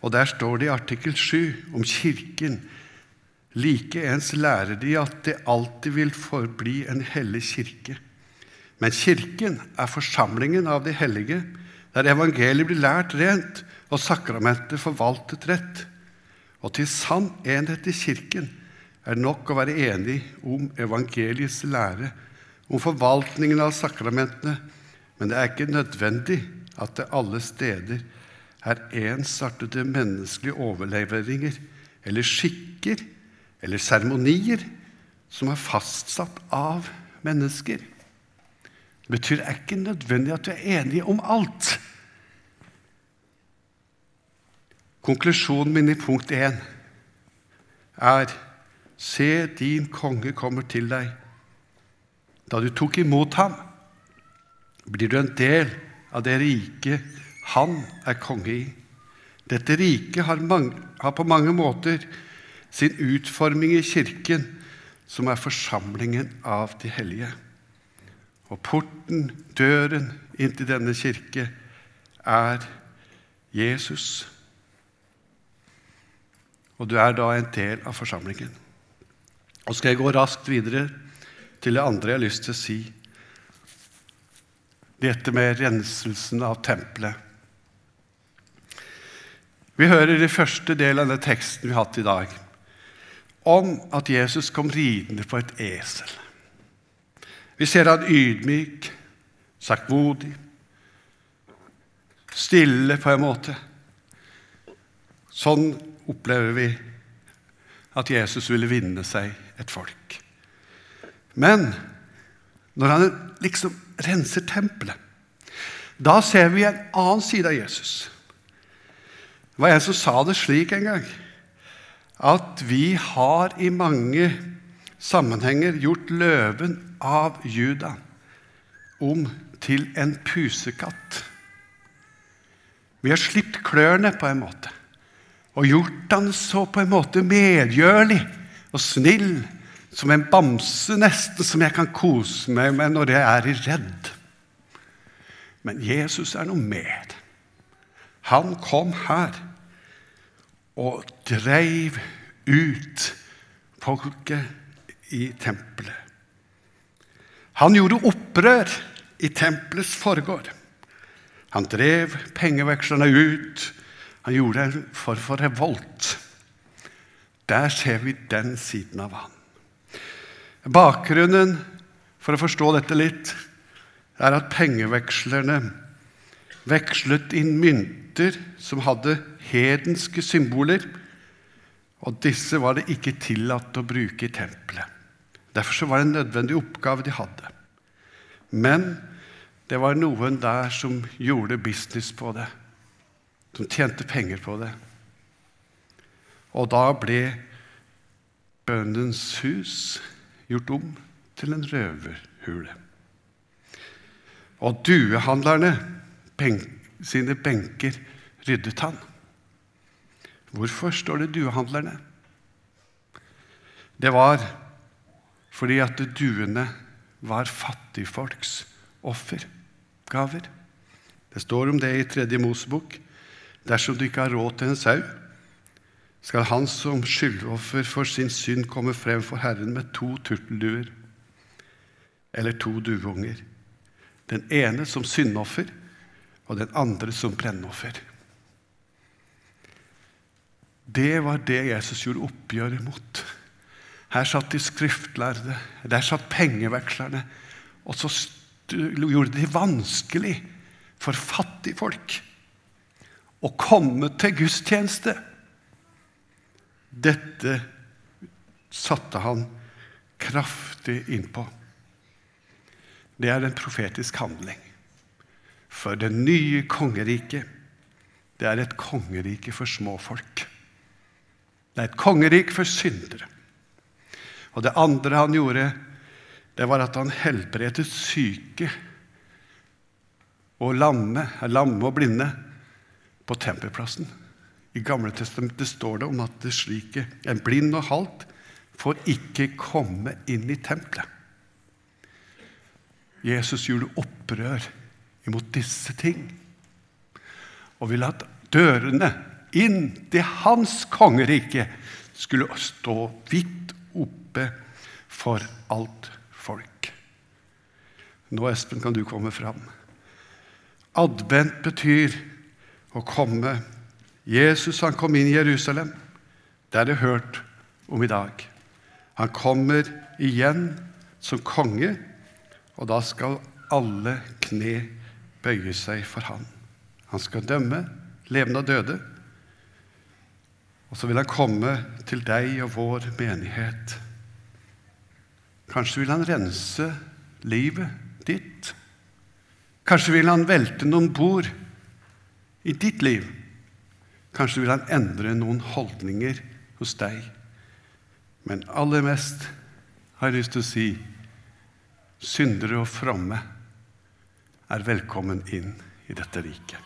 Og 0.00 0.12
Der 0.12 0.28
står 0.30 0.58
det 0.58 0.66
i 0.68 0.74
artikkel 0.74 1.16
7 1.16 1.74
om 1.74 1.84
Kirken 1.84 2.60
Likeens 3.56 4.34
lærer 4.36 4.76
de 4.76 4.98
at 5.00 5.22
det 5.24 5.38
alltid 5.48 5.94
vil 5.96 6.12
forbli 6.12 6.82
en 6.92 7.00
hellig 7.00 7.42
kirke. 7.54 7.96
Men 8.78 8.92
Kirken 8.92 9.56
er 9.80 9.88
forsamlingen 9.88 10.68
av 10.68 10.84
de 10.84 10.92
hellige, 10.92 11.40
der 11.96 12.10
evangeliet 12.12 12.68
blir 12.68 12.82
lært 12.82 13.14
rent 13.16 13.62
og 13.88 14.02
sakramentet 14.02 14.82
forvaltet 14.82 15.48
rett. 15.48 15.86
Og 16.60 16.74
til 16.76 16.88
sann 16.90 17.30
enhet 17.48 17.88
i 17.88 17.96
Kirken 17.96 18.50
er 19.06 19.14
det 19.14 19.22
nok 19.22 19.50
å 19.50 19.58
være 19.60 19.76
enig 19.92 20.18
om 20.42 20.66
evangeliets 20.82 21.62
lære, 21.70 22.10
om 22.66 22.82
forvaltningen 22.82 23.60
av 23.62 23.74
sakramentene, 23.76 24.56
men 25.16 25.30
det 25.30 25.38
er 25.38 25.50
ikke 25.52 25.70
nødvendig 25.70 26.40
at 26.82 26.96
det 26.98 27.06
alle 27.14 27.40
steder 27.40 28.02
er 28.66 28.82
ensartede 29.14 29.84
menneskelige 29.86 30.58
overleveringer 30.58 31.54
eller 32.06 32.26
skikker 32.26 33.00
eller 33.62 33.80
seremonier 33.80 34.64
som 35.32 35.52
er 35.52 35.60
fastsatt 35.60 36.40
av 36.54 36.90
mennesker. 37.26 37.78
Det 39.06 39.14
betyr 39.14 39.40
det 39.40 39.46
er 39.46 39.60
ikke 39.60 39.78
nødvendig 39.78 40.34
at 40.34 40.48
du 40.48 40.50
er 40.52 40.80
enig 40.80 41.04
om 41.06 41.22
alt. 41.22 41.76
Konklusjonen 45.06 45.74
min 45.74 45.92
i 45.94 45.98
punkt 45.98 46.34
1 46.34 46.58
er 48.02 48.34
Se, 48.96 49.46
din 49.58 49.90
konge 49.92 50.32
kommer 50.32 50.64
til 50.68 50.88
deg. 50.90 51.10
Da 52.50 52.60
du 52.62 52.70
tok 52.70 52.98
imot 53.02 53.36
ham, 53.36 53.54
blir 54.86 55.10
du 55.10 55.18
en 55.18 55.32
del 55.36 55.70
av 56.14 56.24
det 56.24 56.38
riket 56.40 57.22
han 57.52 57.78
er 58.06 58.18
konge 58.22 58.52
i. 58.52 58.66
Dette 59.46 59.76
riket 59.78 60.24
har, 60.26 60.40
har 60.40 61.14
på 61.14 61.26
mange 61.26 61.52
måter 61.54 62.02
sin 62.70 62.94
utforming 62.98 63.76
i 63.76 63.82
Kirken, 63.86 64.46
som 65.06 65.28
er 65.30 65.38
forsamlingen 65.38 66.32
av 66.44 66.74
de 66.82 66.90
hellige. 66.90 67.30
Og 68.50 68.60
porten, 68.62 69.30
døren 69.58 70.10
inn 70.38 70.54
til 70.54 70.68
denne 70.68 70.94
kirke, 70.94 71.48
er 72.26 72.62
Jesus. 73.54 74.26
Og 76.78 76.90
du 76.90 76.98
er 77.00 77.14
da 77.16 77.32
en 77.34 77.48
del 77.54 77.82
av 77.86 77.96
forsamlingen. 77.96 78.52
Og 79.66 79.74
skal 79.74 79.92
jeg 79.92 80.00
gå 80.00 80.12
raskt 80.14 80.48
videre 80.50 80.86
til 81.62 81.74
det 81.74 81.82
andre 81.82 82.12
jeg 82.12 82.18
har 82.20 82.24
lyst 82.24 82.46
til 82.46 82.54
å 82.54 82.58
si. 82.58 82.78
Dette 85.02 85.34
med 85.34 85.58
renselsen 85.60 86.44
av 86.46 86.60
tempelet. 86.64 87.22
Vi 89.76 89.88
hører 89.90 90.22
i 90.22 90.32
første 90.32 90.76
del 90.78 91.02
av 91.02 91.10
den 91.10 91.20
teksten 91.20 91.68
vi 91.68 91.74
har 91.74 91.84
hatt 91.84 91.98
i 92.00 92.06
dag 92.06 92.30
om 93.46 93.76
at 93.94 94.08
Jesus 94.10 94.48
kom 94.50 94.70
ridende 94.72 95.22
på 95.28 95.38
et 95.38 95.52
esel. 95.62 96.08
Vi 97.56 97.66
ser 97.68 97.86
han 97.86 98.02
ydmyk, 98.10 98.88
saktmodig, 99.62 100.32
stille 102.34 102.96
på 103.00 103.12
en 103.12 103.22
måte. 103.22 103.54
Sånn 105.30 105.70
opplever 106.10 106.56
vi 106.56 106.66
at 107.96 108.10
Jesus 108.12 108.50
ville 108.52 108.68
vinne 108.70 109.04
seg 109.06 109.32
et 109.60 109.72
folk. 109.72 110.18
Men 111.34 111.70
når 112.76 112.92
han 112.92 113.06
liksom 113.44 113.74
renser 114.04 114.44
tempelet, 114.48 114.96
da 115.96 116.18
ser 116.20 116.50
vi 116.52 116.66
en 116.68 116.82
annen 116.92 117.24
side 117.24 117.48
av 117.48 117.56
Jesus. 117.56 118.10
Det 119.56 119.62
var 119.64 119.72
en 119.72 119.84
som 119.86 119.96
sa 119.96 120.20
det 120.28 120.36
slik 120.36 120.74
en 120.76 120.90
gang 120.90 121.06
at 122.16 122.62
vi 122.64 122.94
har 123.00 123.52
i 123.60 123.68
mange 123.72 124.30
sammenhenger 125.00 125.76
gjort 125.80 126.12
løven 126.12 126.76
av 127.04 127.40
Juda 127.44 127.94
om 129.04 129.26
til 129.60 129.84
en 130.00 130.14
pusekatt. 130.24 131.20
Vi 133.04 133.12
har 133.12 133.20
slipt 133.20 133.60
klørne 133.64 134.12
på 134.16 134.28
en 134.28 134.40
måte 134.44 134.72
og 135.56 135.68
gjort 135.68 136.12
han 136.12 136.30
så 136.36 136.66
på 136.68 136.82
en 136.82 136.92
måte 136.92 137.22
medgjørlig 137.24 138.20
og 138.74 138.82
snill, 138.82 139.40
som 139.96 140.12
en 140.12 140.26
bamse 140.28 140.98
nesten, 141.00 141.44
som 141.46 141.62
jeg 141.64 141.72
kan 141.72 141.88
kose 141.96 142.52
meg 142.52 142.74
med 142.76 142.92
når 142.92 143.14
jeg 143.14 143.22
er 143.24 143.46
redd. 143.64 144.10
Men 145.64 145.80
Jesus 145.80 146.34
er 146.36 146.44
noe 146.50 146.60
mer. 146.60 147.14
Han 148.28 148.58
kom 148.60 148.92
her 149.06 149.32
og 150.76 151.06
dreiv 151.24 151.96
ut 152.44 153.06
folket 153.80 155.14
i 155.16 155.30
tempelet. 155.40 155.94
Han 157.62 157.72
gjorde 157.78 158.02
opprør 158.04 158.68
i 159.24 159.30
tempelets 159.32 159.94
forgård. 159.96 160.50
Han 161.56 161.64
drev 161.72 162.12
pengevekslerne 162.36 163.08
ut. 163.08 163.62
Han 164.26 164.34
gjorde 164.34 164.62
en 164.66 164.86
form 164.90 165.22
for 165.22 165.38
revolt. 165.38 166.16
Der 167.46 167.70
ser 167.70 168.02
vi 168.02 168.16
den 168.30 168.56
siden 168.58 169.00
av 169.04 169.14
han. 169.14 169.32
Bakgrunnen 170.66 171.54
for 172.18 172.34
å 172.34 172.40
forstå 172.42 172.72
dette 172.74 172.98
litt 172.98 173.30
er 174.18 174.34
at 174.34 174.50
pengevekslerne 174.50 175.60
vekslet 176.66 177.36
inn 177.38 177.54
mynter 177.62 178.34
som 178.58 178.82
hadde 178.82 179.20
hedenske 179.52 180.24
symboler, 180.26 180.82
og 182.02 182.18
disse 182.22 182.58
var 182.58 182.76
det 182.76 182.88
ikke 182.90 183.14
tillatt 183.22 183.78
å 183.78 183.86
bruke 183.86 184.26
i 184.26 184.34
tempelet. 184.34 184.90
Derfor 185.54 185.88
var 185.88 186.02
det 186.02 186.08
en 186.08 186.16
nødvendig 186.18 186.58
oppgave 186.58 187.06
de 187.06 187.14
hadde. 187.14 187.54
Men 188.50 188.96
det 189.70 189.78
var 189.80 189.94
noen 189.98 190.40
der 190.42 190.70
som 190.74 190.98
gjorde 191.22 191.62
business 191.62 192.10
på 192.10 192.34
det, 192.34 192.50
som 193.56 193.68
tjente 193.72 194.04
penger 194.04 194.40
på 194.44 194.58
det. 194.60 194.70
Og 196.56 196.68
da 196.72 196.90
ble 196.96 197.20
bøndens 198.68 199.38
hus 199.44 199.74
gjort 200.50 200.72
om 200.76 200.90
til 201.36 201.54
en 201.56 201.64
røverhule. 201.70 202.74
Og 204.64 204.80
duehandlerne, 204.88 205.72
sine 207.04 207.36
benker 207.36 207.96
ryddet 208.46 208.80
han. 208.84 208.96
Hvorfor 210.52 210.92
står 210.92 211.24
det 211.24 211.34
duehandlerne? 211.36 211.96
Det 213.96 214.12
var 214.12 214.40
fordi 215.56 215.78
at 215.80 216.00
duene 216.18 216.66
var 217.24 217.48
fattigfolks 217.48 218.66
offergaver. 219.02 220.44
Det 221.32 221.42
står 221.44 221.72
om 221.72 221.80
det 221.80 221.92
i 221.96 222.08
Tredje 222.08 222.40
Mosebok. 222.40 222.98
Dersom 223.66 223.98
du 223.98 224.06
ikke 224.06 224.26
har 224.26 224.34
råd 224.34 224.58
til 224.58 224.72
en 224.72 224.78
sau, 224.78 225.00
skal 226.26 226.46
han 226.48 226.66
som 226.70 227.04
skyldoffer 227.06 227.86
for 227.86 228.08
sin 228.08 228.30
synd 228.32 228.66
komme 228.70 228.94
frem 228.94 229.22
for 229.22 229.38
Herren 229.42 229.74
med 229.74 229.92
to 229.94 230.16
turtelduer 230.26 230.88
eller 232.36 232.56
to 232.58 232.80
dueunger. 232.80 233.38
Den 234.30 234.46
ene 234.50 234.86
som 234.86 235.06
syndoffer 235.06 235.70
og 236.46 236.58
den 236.58 236.70
andre 236.74 237.14
som 237.14 237.34
brennoffer. 237.38 237.94
Det 240.86 241.18
var 241.24 241.42
det 241.46 241.64
Jesus 241.70 242.04
gjorde 242.04 242.26
oppgjøret 242.26 242.82
mot. 242.86 243.22
Her 244.14 244.26
satt 244.26 244.52
de 244.54 244.60
skriftlærde, 244.62 245.56
der 245.82 246.04
satt 246.04 246.28
pengevekslerne. 246.30 247.24
Og 247.86 247.98
så 247.98 248.10
gjorde 248.70 249.32
de 249.32 249.40
det 249.40 249.54
vanskelig 249.54 250.36
for 251.02 251.14
fattigfolk 251.14 252.20
å 253.46 253.52
komme 253.58 254.10
til 254.18 254.34
gudstjeneste. 254.42 255.14
Dette 256.90 257.58
satte 258.72 259.22
han 259.22 259.44
kraftig 260.20 261.04
innpå. 261.12 261.44
Det 263.16 263.30
er 263.32 263.46
en 263.46 263.56
profetisk 263.56 264.18
handling. 264.20 264.58
For 265.72 265.96
det 265.98 266.10
nye 266.12 266.64
kongeriket, 266.68 267.44
det 268.36 268.48
er 268.48 268.60
et 268.60 268.76
kongerike 268.80 269.52
for 269.54 269.68
småfolk. 269.68 270.44
Det 271.76 271.82
er 271.82 271.90
et 271.90 272.00
kongerik 272.00 272.52
for 272.52 272.68
syndere. 272.68 273.28
Og 274.56 274.64
det 274.64 274.72
andre 274.80 275.20
han 275.20 275.36
gjorde, 275.36 275.66
det 276.56 276.68
var 276.68 276.84
at 276.84 276.96
han 276.96 277.12
helbredet 277.12 277.84
syke 277.88 278.70
og 280.64 280.78
lamme, 280.80 281.26
lamme 281.52 281.84
og 281.84 281.98
blinde 281.98 282.30
på 283.26 283.34
tempelplassen. 283.34 284.06
I 284.76 284.82
Gamle 284.84 285.10
testamentet 285.16 285.68
står 285.68 286.02
det 286.02 286.08
om 286.10 286.20
at 286.24 286.34
det 286.42 286.52
slike, 286.54 287.06
en 287.26 287.40
blind 287.44 287.74
og 287.74 287.88
halt 287.90 288.26
får 288.76 288.98
ikke 289.08 289.54
komme 289.58 290.18
inn 290.28 290.44
i 290.52 290.58
tempelet. 290.60 291.08
Jesus 293.26 293.64
gjorde 293.66 293.88
opprør 293.98 294.66
imot 295.26 295.48
disse 295.54 295.96
ting 295.98 296.28
og 297.80 297.90
ville 297.90 298.06
at 298.12 298.22
dørene 298.54 299.08
inn 299.56 299.88
til 300.12 300.22
hans 300.44 300.84
kongerike 300.92 301.66
skulle 302.16 302.46
stå 302.60 303.08
vidt 303.32 303.74
oppe 303.96 304.46
for 305.08 305.42
alt 305.72 306.10
folk. 306.30 306.92
Nå, 308.30 308.46
Espen, 308.50 308.80
kan 308.82 308.94
du 308.94 309.02
komme 309.06 309.32
fram. 309.34 309.58
Advent 310.96 311.60
betyr 311.64 312.14
å 312.96 313.04
komme 313.04 313.58
Jesus 314.26 314.80
han 314.82 314.96
kom 314.98 315.14
inn 315.14 315.28
i 315.30 315.36
Jerusalem. 315.36 315.92
Det 316.72 316.80
er 316.80 316.88
det 316.88 316.98
hørt 316.98 317.40
om 317.86 318.02
i 318.02 318.10
dag. 318.10 318.42
Han 319.20 319.30
kommer 319.30 319.86
igjen 320.18 320.72
som 321.22 321.38
konge, 321.46 321.92
og 322.76 322.88
da 322.90 322.98
skal 323.04 323.38
alle 323.72 324.18
kne 324.42 324.80
bøye 325.44 325.74
seg 325.76 326.02
for 326.08 326.26
han. 326.26 326.42
Han 327.12 327.22
skal 327.22 327.46
dømme 327.46 327.84
levende 328.34 328.64
og 328.64 328.66
døde. 328.66 328.96
Og 330.90 330.98
så 330.98 331.06
vil 331.06 331.20
han 331.20 331.30
komme 331.30 331.76
til 332.06 332.24
deg 332.26 332.58
og 332.66 332.74
vår 332.74 333.06
menighet. 333.18 333.94
Kanskje 335.70 336.02
vil 336.02 336.12
han 336.14 336.26
rense 336.26 336.90
livet 337.46 338.26
ditt. 338.26 338.72
Kanskje 339.86 340.18
vil 340.18 340.30
han 340.30 340.46
velte 340.50 340.86
noen 340.88 341.12
bord 341.14 341.46
i 342.66 342.74
ditt 342.74 343.02
liv. 343.02 343.26
Kanskje 344.36 344.64
vil 344.64 344.72
han 344.74 344.86
endre 344.92 345.34
noen 345.38 345.62
holdninger 345.74 346.40
hos 346.80 346.96
deg. 346.98 347.20
Men 348.46 348.66
aller 348.68 349.04
mest 349.06 349.46
har 350.18 350.30
jeg 350.30 350.40
lyst 350.40 350.56
til 350.56 350.64
å 350.64 350.70
si 350.70 350.88
syndere 352.22 352.80
og 352.82 352.90
fromme 352.90 353.38
er 354.72 354.86
velkommen 354.86 355.44
inn 355.54 355.72
i 356.10 356.16
dette 356.16 356.42
riket. 356.42 356.85